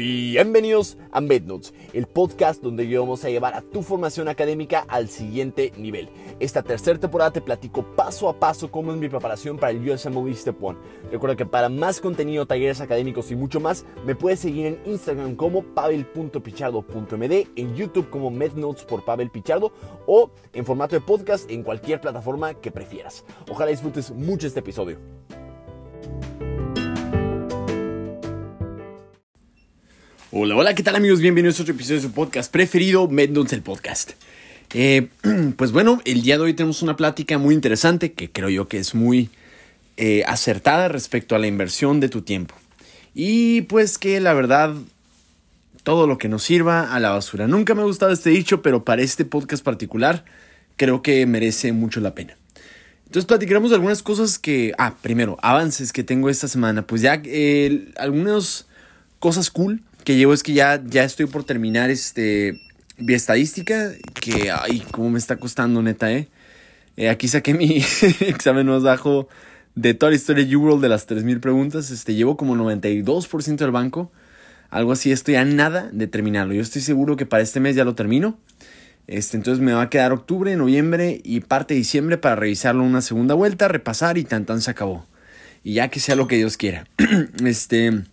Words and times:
Bienvenidos 0.00 0.96
a 1.12 1.20
MedNotes, 1.20 1.74
el 1.92 2.06
podcast 2.06 2.62
donde 2.62 2.86
vamos 2.96 3.22
a 3.22 3.28
llevar 3.28 3.52
a 3.52 3.60
tu 3.60 3.82
formación 3.82 4.28
académica 4.28 4.86
al 4.88 5.10
siguiente 5.10 5.74
nivel. 5.76 6.08
Esta 6.38 6.62
tercera 6.62 6.98
temporada 6.98 7.32
te 7.34 7.42
platico 7.42 7.84
paso 7.94 8.30
a 8.30 8.40
paso 8.40 8.70
cómo 8.70 8.92
es 8.92 8.98
mi 8.98 9.10
preparación 9.10 9.58
para 9.58 9.72
el 9.72 9.86
USMLE 9.86 10.34
Step 10.34 10.56
1. 10.58 10.78
Recuerda 11.12 11.36
que 11.36 11.44
para 11.44 11.68
más 11.68 12.00
contenido, 12.00 12.46
talleres 12.46 12.80
académicos 12.80 13.30
y 13.30 13.36
mucho 13.36 13.60
más, 13.60 13.84
me 14.06 14.14
puedes 14.14 14.40
seguir 14.40 14.68
en 14.68 14.80
Instagram 14.86 15.36
como 15.36 15.62
pavel.pichardo.md, 15.62 17.48
en 17.56 17.74
YouTube 17.74 18.08
como 18.08 18.30
MedNotes 18.30 18.84
por 18.84 19.04
Pavel 19.04 19.30
Pichardo 19.30 19.70
o 20.06 20.30
en 20.54 20.64
formato 20.64 20.96
de 20.96 21.02
podcast 21.02 21.50
en 21.50 21.62
cualquier 21.62 22.00
plataforma 22.00 22.54
que 22.54 22.70
prefieras. 22.70 23.22
Ojalá 23.50 23.70
disfrutes 23.70 24.10
mucho 24.10 24.46
este 24.46 24.60
episodio. 24.60 24.96
Hola, 30.32 30.54
hola, 30.54 30.76
¿qué 30.76 30.84
tal 30.84 30.94
amigos? 30.94 31.18
Bienvenidos 31.18 31.58
a 31.58 31.62
otro 31.62 31.74
episodio 31.74 31.96
de 31.96 32.06
su 32.06 32.12
podcast 32.12 32.52
preferido, 32.52 33.08
MedNotes 33.08 33.52
el 33.52 33.62
podcast. 33.62 34.12
Eh, 34.72 35.08
pues 35.56 35.72
bueno, 35.72 36.00
el 36.04 36.22
día 36.22 36.36
de 36.36 36.44
hoy 36.44 36.54
tenemos 36.54 36.82
una 36.82 36.94
plática 36.94 37.36
muy 37.36 37.52
interesante 37.52 38.12
que 38.12 38.30
creo 38.30 38.48
yo 38.48 38.68
que 38.68 38.78
es 38.78 38.94
muy 38.94 39.30
eh, 39.96 40.22
acertada 40.28 40.86
respecto 40.86 41.34
a 41.34 41.40
la 41.40 41.48
inversión 41.48 41.98
de 41.98 42.08
tu 42.08 42.22
tiempo. 42.22 42.54
Y 43.12 43.62
pues 43.62 43.98
que 43.98 44.20
la 44.20 44.32
verdad, 44.32 44.72
todo 45.82 46.06
lo 46.06 46.16
que 46.16 46.28
nos 46.28 46.44
sirva 46.44 46.94
a 46.94 47.00
la 47.00 47.10
basura. 47.10 47.48
Nunca 47.48 47.74
me 47.74 47.82
ha 47.82 47.86
gustado 47.86 48.12
este 48.12 48.30
dicho, 48.30 48.62
pero 48.62 48.84
para 48.84 49.02
este 49.02 49.24
podcast 49.24 49.64
particular 49.64 50.24
creo 50.76 51.02
que 51.02 51.26
merece 51.26 51.72
mucho 51.72 51.98
la 51.98 52.14
pena. 52.14 52.36
Entonces 53.06 53.26
platicaremos 53.26 53.70
de 53.70 53.76
algunas 53.76 54.04
cosas 54.04 54.38
que, 54.38 54.74
ah, 54.78 54.94
primero, 55.02 55.38
avances 55.42 55.92
que 55.92 56.04
tengo 56.04 56.30
esta 56.30 56.46
semana. 56.46 56.86
Pues 56.86 57.02
ya 57.02 57.20
eh, 57.24 57.90
algunas 57.96 58.68
cosas 59.18 59.50
cool 59.50 59.82
que 60.04 60.16
llevo 60.16 60.32
es 60.32 60.42
que 60.42 60.52
ya, 60.52 60.82
ya 60.84 61.04
estoy 61.04 61.26
por 61.26 61.44
terminar 61.44 61.90
este 61.90 62.60
estadística 63.08 63.92
que, 64.20 64.50
ay, 64.50 64.82
cómo 64.90 65.10
me 65.10 65.18
está 65.18 65.36
costando, 65.36 65.82
neta, 65.82 66.12
¿eh? 66.12 66.28
eh 66.96 67.08
aquí 67.08 67.28
saqué 67.28 67.54
mi 67.54 67.82
examen 68.20 68.66
más 68.66 68.82
bajo 68.82 69.28
de 69.74 69.94
toda 69.94 70.10
la 70.10 70.16
historia 70.16 70.44
de 70.44 70.56
UWorld 70.56 70.82
de 70.82 70.88
las 70.88 71.08
3.000 71.08 71.40
preguntas. 71.40 71.90
Este, 71.90 72.14
llevo 72.14 72.36
como 72.36 72.54
92% 72.56 73.56
del 73.56 73.70
banco. 73.70 74.10
Algo 74.68 74.92
así, 74.92 75.10
estoy 75.10 75.34
a 75.36 75.44
nada 75.44 75.90
de 75.92 76.06
terminarlo. 76.06 76.54
Yo 76.54 76.62
estoy 76.62 76.82
seguro 76.82 77.16
que 77.16 77.26
para 77.26 77.42
este 77.42 77.60
mes 77.60 77.76
ya 77.76 77.84
lo 77.84 77.94
termino. 77.94 78.38
Este, 79.06 79.36
entonces 79.36 79.62
me 79.62 79.72
va 79.72 79.82
a 79.82 79.90
quedar 79.90 80.12
octubre, 80.12 80.54
noviembre 80.56 81.20
y 81.24 81.40
parte 81.40 81.74
de 81.74 81.78
diciembre 81.78 82.18
para 82.18 82.36
revisarlo 82.36 82.84
una 82.84 83.00
segunda 83.00 83.34
vuelta, 83.34 83.66
repasar 83.66 84.18
y 84.18 84.24
tan 84.24 84.44
tan 84.44 84.60
se 84.60 84.70
acabó. 84.70 85.04
Y 85.64 85.74
ya 85.74 85.88
que 85.88 85.98
sea 85.98 86.14
lo 86.14 86.28
que 86.28 86.36
Dios 86.36 86.56
quiera. 86.56 86.86
este 87.44 88.04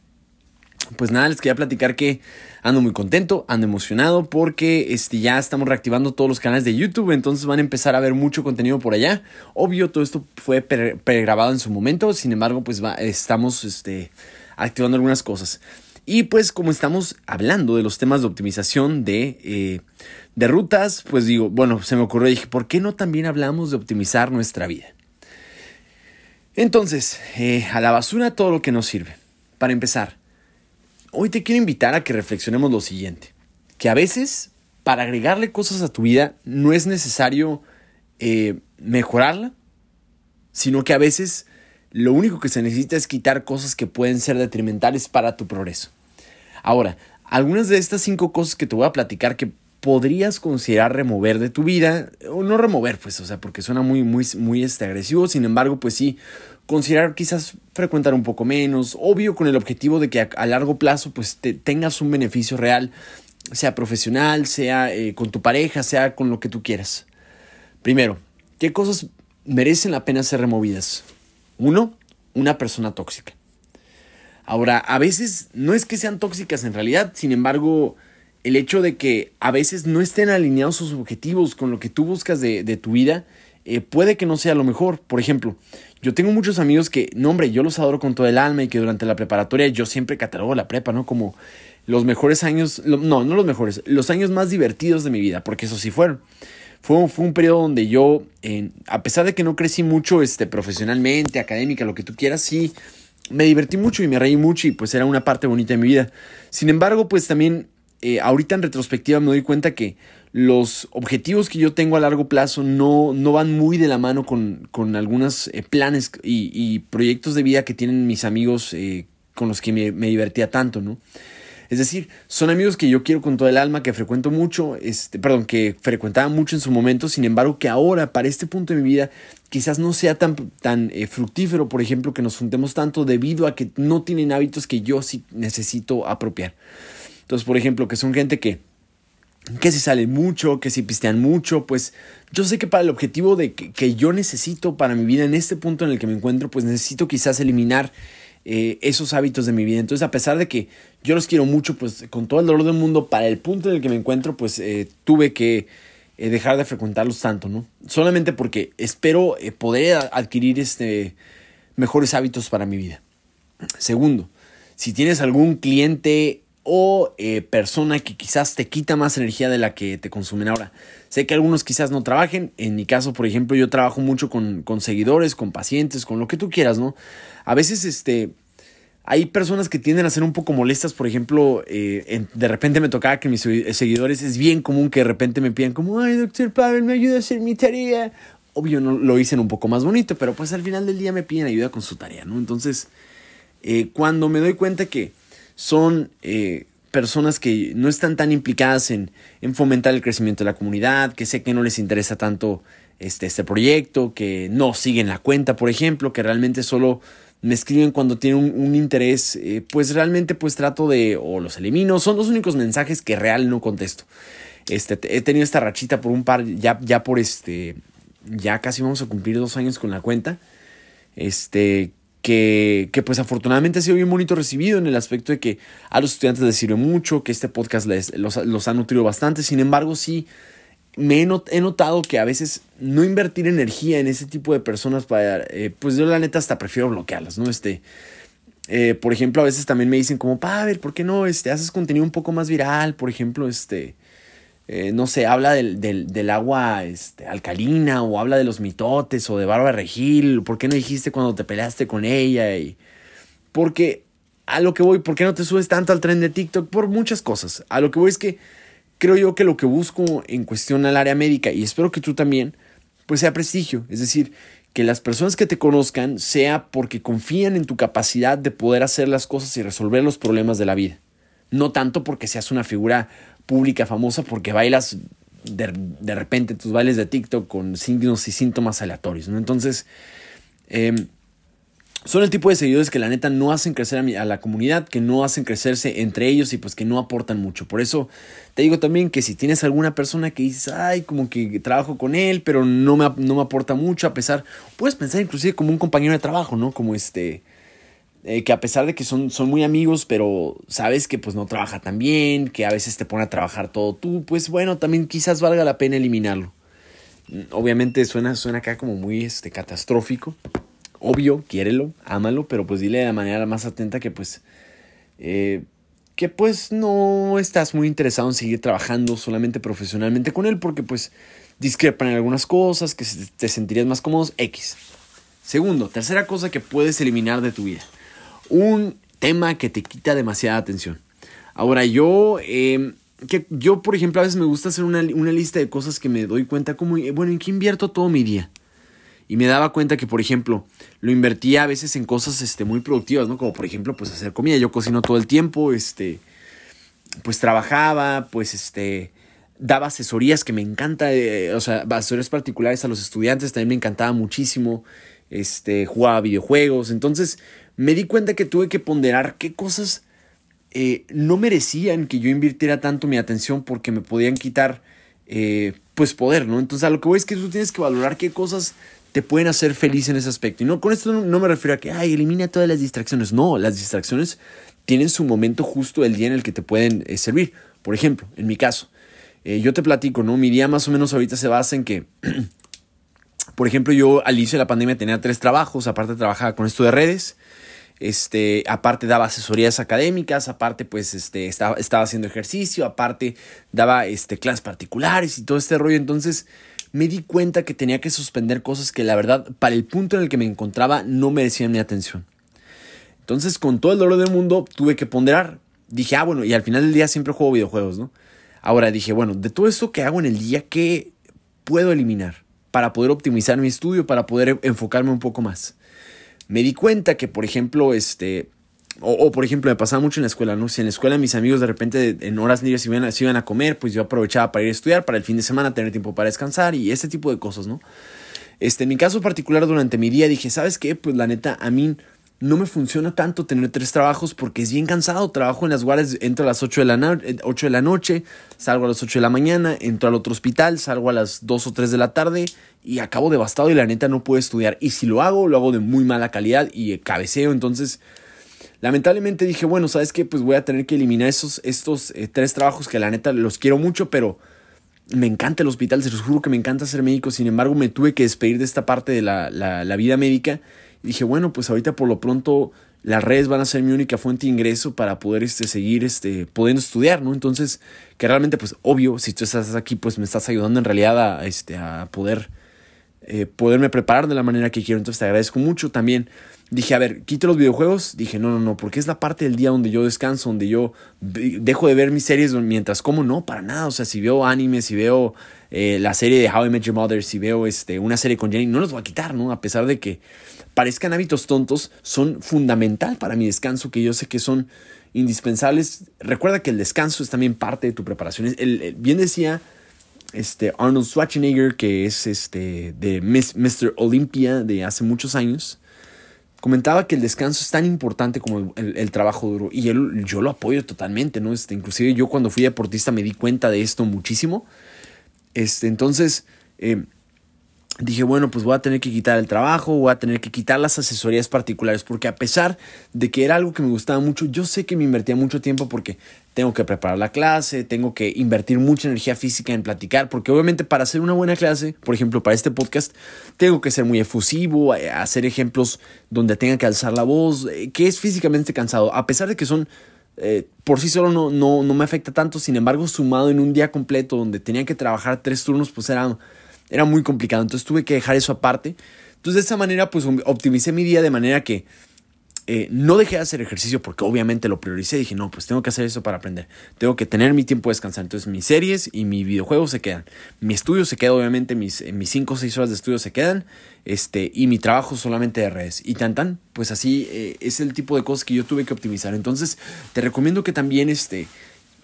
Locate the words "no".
22.79-22.95, 36.45-36.73, 52.43-52.57, 75.53-75.73, 79.85-79.99, 84.25-84.37, 87.15-87.29, 90.93-91.05, 92.85-93.23, 93.23-93.35, 99.43-99.55, 112.61-113.11, 113.11-113.31, 120.79-120.99, 129.79-129.91, 133.75-134.03, 157.47-157.65, 171.91-172.03, 176.77-176.93, 188.81-188.91, 192.25-192.37, 197.75-197.89, 201.53-201.63, 204.51-204.75, 213.49-213.59, 232.79-233.05, 237.37-237.49, 241.05-241.27, 244.91-245.07, 250.67-250.75, 255.23-255.33, 271.49-271.71, 279.29-279.39, 283.29-283.51, 285.01-285.25, 286.85-286.99, 292.63-292.95, 293.17-293.35, 296.55-296.71, 301.35-301.45, 316.71-317.37, 343.27-343.37, 361.09-361.37, 366.47-366.59, 370.67-370.81, 371.13-371.39, 373.31-373.57, 380.23-380.35, 401.01-401.31, 407.97-408.11, 420.55-420.69, 427.65-427.79, 432.39-432.57, 444.07-444.23, 467.21-467.33, 478.39-478.49, 478.49-478.59, 478.59-478.77, 483.23-483.45, 488.65-488.79, 489.33-489.51, 511.39-511.53, 541.31-541.49, 541.49-541.81, 541.81-541.95, 552.91-553.15, 555.35-555.49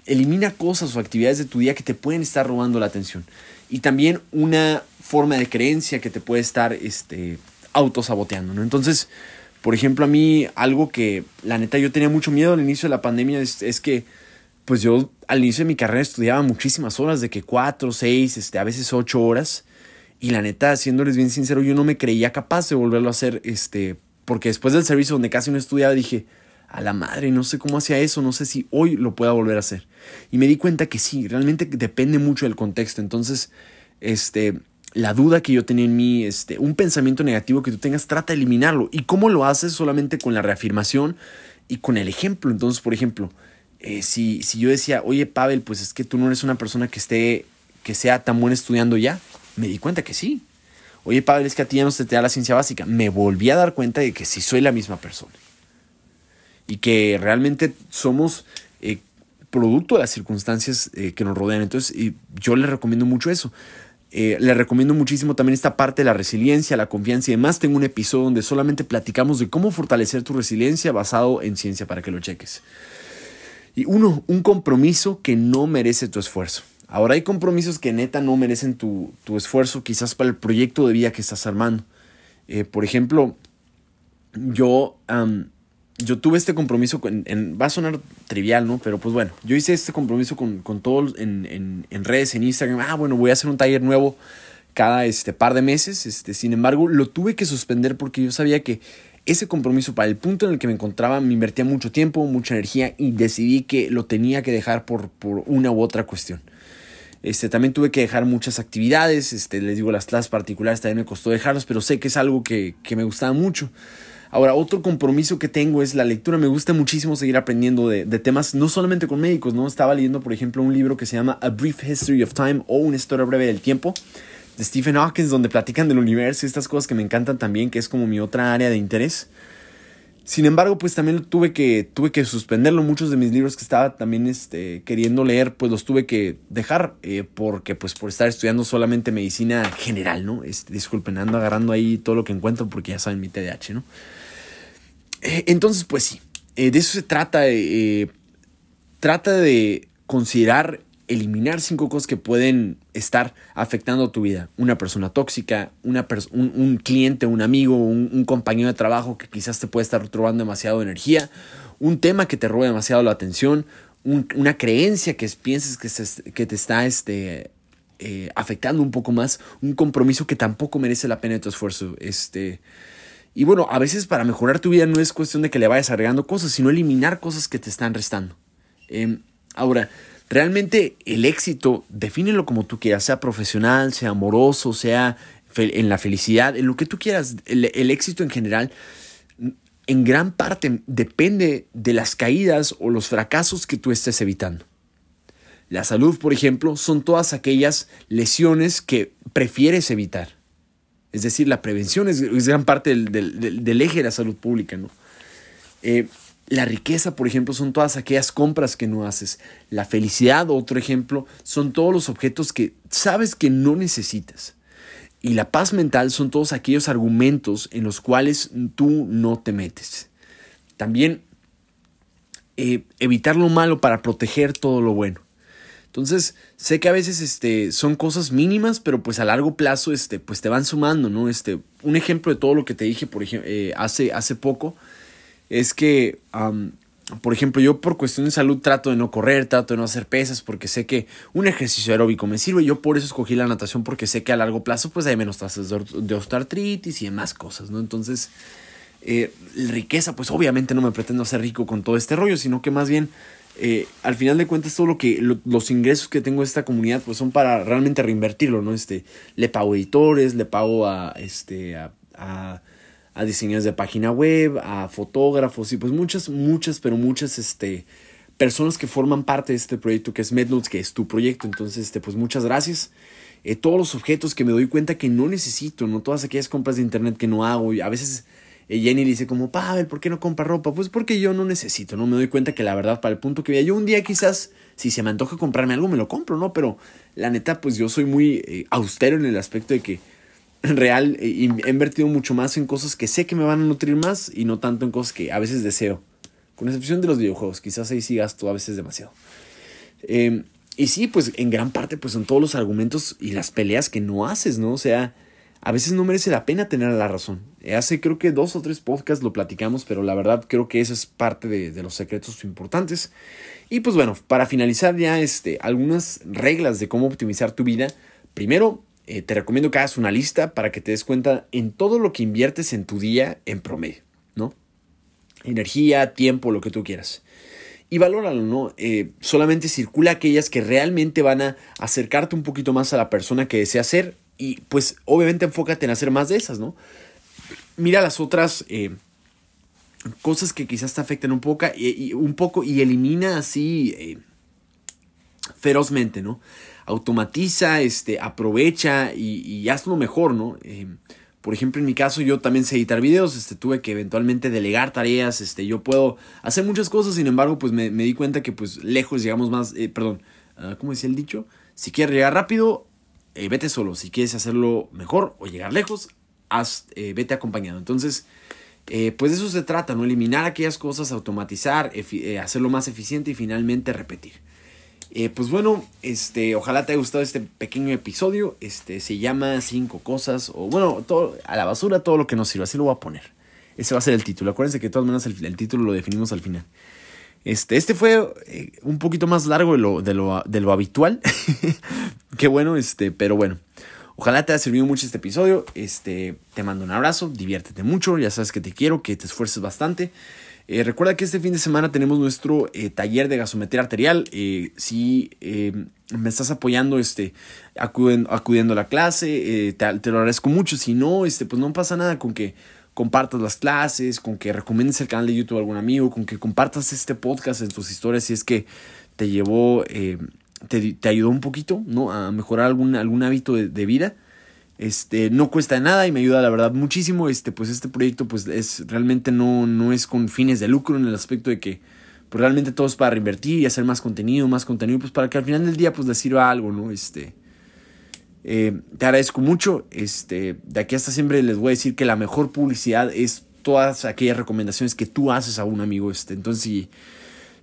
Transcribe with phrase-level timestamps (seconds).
[0.05, 3.25] elimina cosas o actividades de tu día que te pueden estar robando la atención
[3.73, 7.39] y también una forma de creencia que te puede estar este,
[7.73, 8.61] autosaboteando, ¿no?
[8.61, 9.09] Entonces,
[9.63, 12.91] por ejemplo, a mí algo que la neta yo tenía mucho miedo al inicio de
[12.91, 14.05] la pandemia es, que
[14.65, 18.59] pues yo al inicio de mi carrera estudiaba muchísimas horas, de que cuatro, seis, este,
[18.59, 19.63] a veces ocho horas.
[20.19, 23.41] Y la neta, haciéndoles bien sincero, yo no me creía capaz de volverlo a hacer,
[23.43, 26.27] este, porque después del servicio donde casi no estudiaba, dije,
[26.73, 29.57] a la madre, no sé cómo hacía eso, no sé si hoy lo pueda volver
[29.57, 29.85] a hacer.
[30.31, 32.99] Y me di cuenta que sí, realmente depende mucho del contexto.
[32.99, 33.51] Entonces,
[34.01, 34.59] este,
[34.93, 38.33] la duda que yo tenía en mí, este, un pensamiento negativo que tú tengas, trata
[38.33, 38.89] de eliminarlo.
[38.91, 39.73] ¿Y cómo lo haces?
[39.73, 41.15] Solamente con la reafirmación
[41.67, 42.49] y con el ejemplo.
[42.49, 43.31] Entonces, por ejemplo,
[43.79, 46.87] eh, si, si yo decía, oye, Pavel, pues es que tú no eres una persona
[46.87, 47.45] que esté,
[47.83, 49.19] que sea tan buena estudiando ya,
[49.57, 50.41] me di cuenta que sí.
[51.03, 52.87] Oye, Pavel, es que a ti ya no se te da la ciencia básica.
[52.87, 55.33] Me volví a dar cuenta de que sí soy la misma persona
[56.73, 58.45] y que realmente somos
[58.81, 58.97] eh,
[59.51, 61.61] producto de las circunstancias eh, que nos rodean.
[61.61, 61.95] Entonces,
[62.41, 63.53] yo les recomiendo mucho eso.
[64.09, 67.59] Eh, les recomiendo muchísimo también esta parte de la resiliencia, la confianza y demás.
[67.59, 72.01] Tengo un episodio donde solamente platicamos de cómo fortalecer tu resiliencia basado en ciencia para
[72.01, 72.63] que lo cheques.
[73.75, 76.63] Y uno, un compromiso que no merece tu esfuerzo.
[76.87, 81.11] Ahora hay compromisos que neta no merecen tu, esfuerzo, quizás para el proyecto de vida
[81.11, 81.83] que estás armando.
[82.71, 83.35] por ejemplo,
[84.33, 84.97] yo
[85.97, 88.79] yo tuve este compromiso, con, en, va a sonar trivial, ¿no?
[88.79, 92.79] Pero pues bueno, yo hice este compromiso con, con todos en, en, redes, en Instagram.
[92.79, 94.17] Ah, bueno, voy a hacer un taller nuevo
[94.73, 96.05] cada este, par de meses.
[96.05, 98.81] Este, sin embargo, lo tuve que suspender porque yo sabía que
[99.25, 102.55] ese compromiso para el punto en el que me encontraba me invertía mucho tiempo, mucha
[102.55, 106.41] energía y decidí que lo tenía que dejar por, por una u otra cuestión.
[107.21, 111.05] Este, también tuve que dejar muchas actividades, este, les digo, las clases particulares también me
[111.05, 113.69] costó dejarlas, pero sé que es algo que, que me gustaba mucho.
[114.33, 116.39] Ahora, otro compromiso que tengo es la lectura.
[116.39, 119.67] Me gusta muchísimo seguir aprendiendo de, temas, no solamente con médicos, ¿no?
[119.67, 122.77] Estaba leyendo, por ejemplo, un libro que se llama A Brief History of Time o
[122.77, 123.93] Una historia breve del tiempo
[124.57, 127.77] de Stephen Hawking, donde platican del universo y estas cosas que me encantan también, que
[127.77, 129.27] es como mi otra área de interés.
[130.23, 132.81] Sin embargo, pues también tuve que, tuve que suspenderlo.
[132.81, 136.95] Muchos de mis libros que estaba también este, queriendo leer, pues los tuve que dejar,
[137.03, 140.43] eh, porque pues por estar estudiando solamente medicina general, ¿no?
[140.43, 143.83] Este, disculpen, ando agarrando ahí todo lo que encuentro porque ya saben mi TDAH, ¿no?
[145.23, 146.21] Eh, entonces, pues sí,
[146.55, 147.47] eh, de eso se trata.
[147.47, 148.09] Eh,
[148.99, 154.49] trata de considerar eliminar cinco cosas que pueden estar afectando tu vida.
[154.57, 159.67] Una persona tóxica, una un, cliente, un amigo, un, compañero de trabajo que quizás te
[159.67, 161.29] puede estar robando demasiado energía,
[161.79, 163.65] un tema que te robe demasiado la atención,
[164.03, 167.51] una creencia que pienses que, que te está este,
[168.33, 171.95] afectando un poco más, un compromiso que tampoco merece la pena de tu esfuerzo.
[171.99, 172.61] Este,
[173.35, 175.89] y bueno, a veces para mejorar tu vida no es cuestión de que le vayas
[175.89, 178.35] agregando cosas, sino eliminar cosas que te están restando.
[178.87, 179.21] Em,
[179.55, 179.89] ahora,
[180.29, 185.17] realmente el éxito, defínelo como tú quieras, sea profesional, sea amoroso, sea
[185.55, 187.35] en la felicidad, en lo que tú quieras.
[187.45, 188.71] El, el éxito en general,
[189.87, 194.65] en gran parte depende de las caídas o los fracasos que tú estés evitando.
[195.69, 200.42] La salud, por ejemplo, son todas aquellas lesiones que prefieres evitar.
[201.13, 204.89] Es decir, la prevención es, gran parte del, eje de la salud pública, ¿no?
[205.83, 206.07] Eh,
[206.47, 209.39] la riqueza, por ejemplo, son todas aquellas compras que no haces.
[209.69, 214.55] La felicidad, otro ejemplo, son todos los objetos que sabes que no necesitas.
[215.21, 220.09] Y la paz mental son todos aquellos argumentos en los cuales tú no te metes.
[220.75, 221.21] También
[222.57, 225.21] eh, evitar lo malo para proteger todo lo bueno.
[225.93, 230.17] Entonces, sé que a veces este, son cosas mínimas, pero pues a largo plazo este,
[230.17, 231.29] pues te van sumando, ¿no?
[231.29, 234.75] Este, un ejemplo de todo lo que te dije, por ejemplo, eh, hace, hace poco,
[235.51, 236.17] es que,
[237.21, 240.07] por ejemplo, yo por cuestión de salud trato de no correr, trato de no hacer
[240.07, 242.65] pesas, porque sé que un ejercicio aeróbico me sirve.
[242.65, 245.37] Yo por eso escogí la natación, porque sé que a largo plazo pues hay menos
[245.37, 247.79] tasas de osteoartritis y demás cosas, ¿no?
[247.79, 248.31] Entonces,
[249.03, 249.31] eh,
[249.69, 252.89] riqueza, pues obviamente no me pretendo hacer rico con todo este rollo, sino que más
[252.89, 253.09] bien
[253.59, 257.01] eh, al final de cuentas todo lo que los ingresos que tengo de esta comunidad
[257.03, 258.73] pues son para realmente reinvertirlo, ¿no?
[258.73, 259.05] Este,
[259.35, 265.71] le pago editores, le pago a, este, a, a, diseñadores de página web, a fotógrafos
[265.71, 267.85] y pues muchas, muchas, pero muchas, este,
[268.37, 271.45] personas que forman parte de este proyecto que es MedNotes, que es tu proyecto.
[271.45, 272.91] Entonces, este, pues muchas gracias.
[273.43, 276.01] Eh, todos los objetos que me doy cuenta que no necesito, ¿no?
[276.01, 278.25] Todas aquellas compras de internet que no hago y a veces
[278.69, 280.73] y Jenny dice como, Pavel, ¿por qué no compra ropa?
[280.73, 282.07] Pues porque yo no necesito, ¿no?
[282.07, 284.51] Me doy cuenta que la verdad, para el punto que vea, yo un día quizás,
[284.75, 286.53] si se me antoja comprarme algo, me lo compro, ¿no?
[286.53, 286.77] Pero
[287.15, 289.99] la neta, pues yo soy muy eh, austero en el aspecto de que
[290.63, 293.65] en real eh, he invertido mucho más en cosas que sé que me van a
[293.65, 296.01] nutrir más y no tanto en cosas que a veces deseo.
[296.55, 299.11] Con excepción de los videojuegos, quizás ahí sí gasto a veces demasiado.
[300.03, 300.45] Em,
[300.77, 304.01] y sí, pues en gran parte pues son todos los argumentos y las peleas que
[304.01, 304.73] no haces, ¿no?
[304.73, 305.13] O sea,
[305.61, 307.41] a veces no merece la pena tener la razón.
[307.71, 310.91] Hace creo que dos o tres podcasts lo platicamos, pero la verdad creo que eso
[310.91, 313.13] es parte de, los secretos importantes.
[313.69, 317.87] Y pues bueno, para finalizar ya este, algunas reglas de cómo optimizar tu vida.
[318.33, 321.99] Primero, eh, te recomiendo que hagas una lista para que te des cuenta en todo
[321.99, 324.03] lo que inviertes en tu día en promedio,
[324.35, 324.53] ¿no?
[325.45, 327.23] Energía, tiempo, lo que tú quieras.
[327.89, 328.73] Y valóralo, ¿no?
[328.75, 333.47] Eh, solamente circula aquellas que realmente van a acercarte un poquito más a la persona
[333.47, 336.75] que deseas ser y pues obviamente enfócate en hacer más de esas, ¿no?
[337.77, 338.95] Mira las otras eh,
[340.21, 344.17] cosas que quizás te afecten un poco y, un poco y elimina así eh,
[345.55, 346.39] ferozmente, ¿no?
[346.85, 350.57] Automatiza, este, aprovecha y, y hazlo mejor, ¿no?
[350.63, 350.87] Eh,
[351.41, 354.93] por ejemplo, en mi caso, yo también sé editar videos, este, tuve que eventualmente delegar
[354.93, 358.83] tareas, este, yo puedo hacer muchas cosas, sin embargo, pues me, di cuenta que pues
[358.83, 360.21] lejos llegamos más, perdón,
[360.57, 361.45] uh, ¿cómo decía el dicho?
[361.75, 362.87] Si quieres llegar rápido,
[363.35, 363.95] vete solo.
[363.95, 366.09] Si quieres hacerlo mejor o llegar lejos,
[366.95, 367.77] eh, vete acompañado.
[367.77, 368.25] Entonces,
[368.87, 370.03] eh, pues de eso se trata, ¿no?
[370.03, 371.91] Eliminar aquellas cosas, automatizar,
[372.41, 374.33] hacerlo más eficiente y finalmente repetir.
[375.35, 378.57] pues bueno, este, ojalá te haya gustado este pequeño episodio.
[378.59, 380.51] Este se llama Cinco cosas.
[380.53, 382.63] O bueno, todo, a la basura todo lo que nos sirva.
[382.65, 383.31] Así lo voy a poner.
[383.77, 384.51] Ese va a ser el título.
[384.51, 386.65] Acuérdense que de todas maneras el título lo definimos al final.
[387.45, 391.19] Este, este fue eh, un poquito más largo de lo, de lo, de lo habitual.
[392.37, 393.57] Qué bueno, este, pero bueno.
[394.15, 395.65] Ojalá te haya servido mucho este episodio.
[395.75, 399.61] Este, te mando un abrazo, diviértete mucho, ya sabes que te quiero, que te esfuerces
[399.61, 400.11] bastante.
[400.67, 404.25] Eh, recuerda que este fin de semana tenemos nuestro eh, taller de gasometría arterial.
[404.77, 407.33] si me estás apoyando, este,
[407.77, 410.77] acudiendo, a la clase, te, te, lo agradezco mucho.
[410.77, 412.53] Si no, este, pues no pasa nada con que
[412.93, 416.37] compartas las clases, con que recomiendes el canal de YouTube a algún amigo, con que
[416.37, 418.65] compartas este podcast en tus historias si es que
[419.15, 420.17] te llevó, eh,
[420.67, 422.11] te, te, ayudó un poquito, ¿no?
[422.11, 424.15] A mejorar algún, algún hábito de, vida.
[424.77, 427.29] Este, no cuesta nada y me ayuda la verdad muchísimo.
[427.29, 431.05] Este, pues este proyecto pues es realmente no, no es con fines de lucro en
[431.05, 431.81] el aspecto de que
[432.29, 435.37] pues realmente todo es para reinvertir y hacer más contenido, más contenido, pues para que
[435.37, 436.89] al final del día pues les sirva algo, ¿no?
[436.89, 437.33] Este,
[438.43, 439.85] eh, te agradezco mucho.
[439.91, 444.05] Este, de aquí hasta siempre les voy a decir que la mejor publicidad es todas
[444.05, 446.11] aquellas recomendaciones que tú haces a un amigo.
[446.11, 446.33] Este.
[446.33, 446.89] Entonces, si,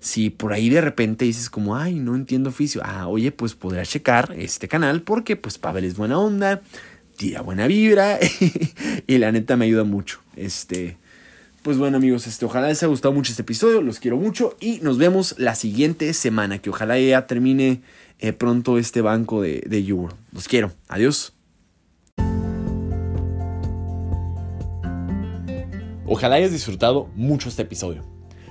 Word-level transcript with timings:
si 0.01 0.31
por 0.31 0.53
ahí 0.53 0.71
de 0.71 0.81
repente 0.81 1.27
dices 1.27 1.51
como, 1.51 1.77
ay, 1.77 1.95
no 1.95 2.17
entiendo 2.17 2.49
oficio, 2.49 2.81
ah, 2.85 3.07
oye, 3.07 3.33
pues 3.33 3.55
podrás 3.55 3.89
checar 3.89 4.35
este 4.37 4.67
canal 4.67 5.03
porque 5.03 5.37
pues 5.37 5.59
Pavel 5.59 5.85
es 5.85 5.97
buena 5.97 6.19
onda, 6.19 6.63
tira 7.17 7.43
buena 7.43 7.67
vibra 7.67 8.19
y 9.07 9.19
la 9.19 9.31
neta 9.31 9.57
me 9.57 9.67
ayuda 9.67 9.85
mucho. 9.85 10.21
Este, 10.37 10.97
pues 11.63 11.77
bueno 11.77 11.99
amigos, 11.99 12.27
este, 12.27 12.47
ojalá 12.47 12.69
les 12.69 12.83
haya 12.83 12.89
gustado 12.89 13.13
mucho 13.13 13.31
este 13.31 13.43
episodio, 13.43 13.83
los 13.83 14.01
quiero 14.01 14.17
mucho 14.17 14.57
y 14.59 14.81
nos 14.81 14.97
vemos 14.97 15.35
la 15.39 15.55
siguiente 15.55 16.13
semana, 16.15 16.59
que 16.59 16.71
ojalá 16.71 16.99
ya 16.99 17.27
termine 17.27 17.83
eh, 18.19 18.33
pronto 18.33 18.79
este 18.79 19.03
banco 19.03 19.43
de, 19.43 19.63
de 19.67 19.79
Euro. 19.87 20.17
Los 20.33 20.49
quiero. 20.49 20.73
Adiós. 20.89 21.35
Ojalá 26.07 26.37
hayas 26.37 26.51
disfrutado 26.51 27.09
mucho 27.15 27.49
este 27.49 27.63
episodio. 27.63 28.20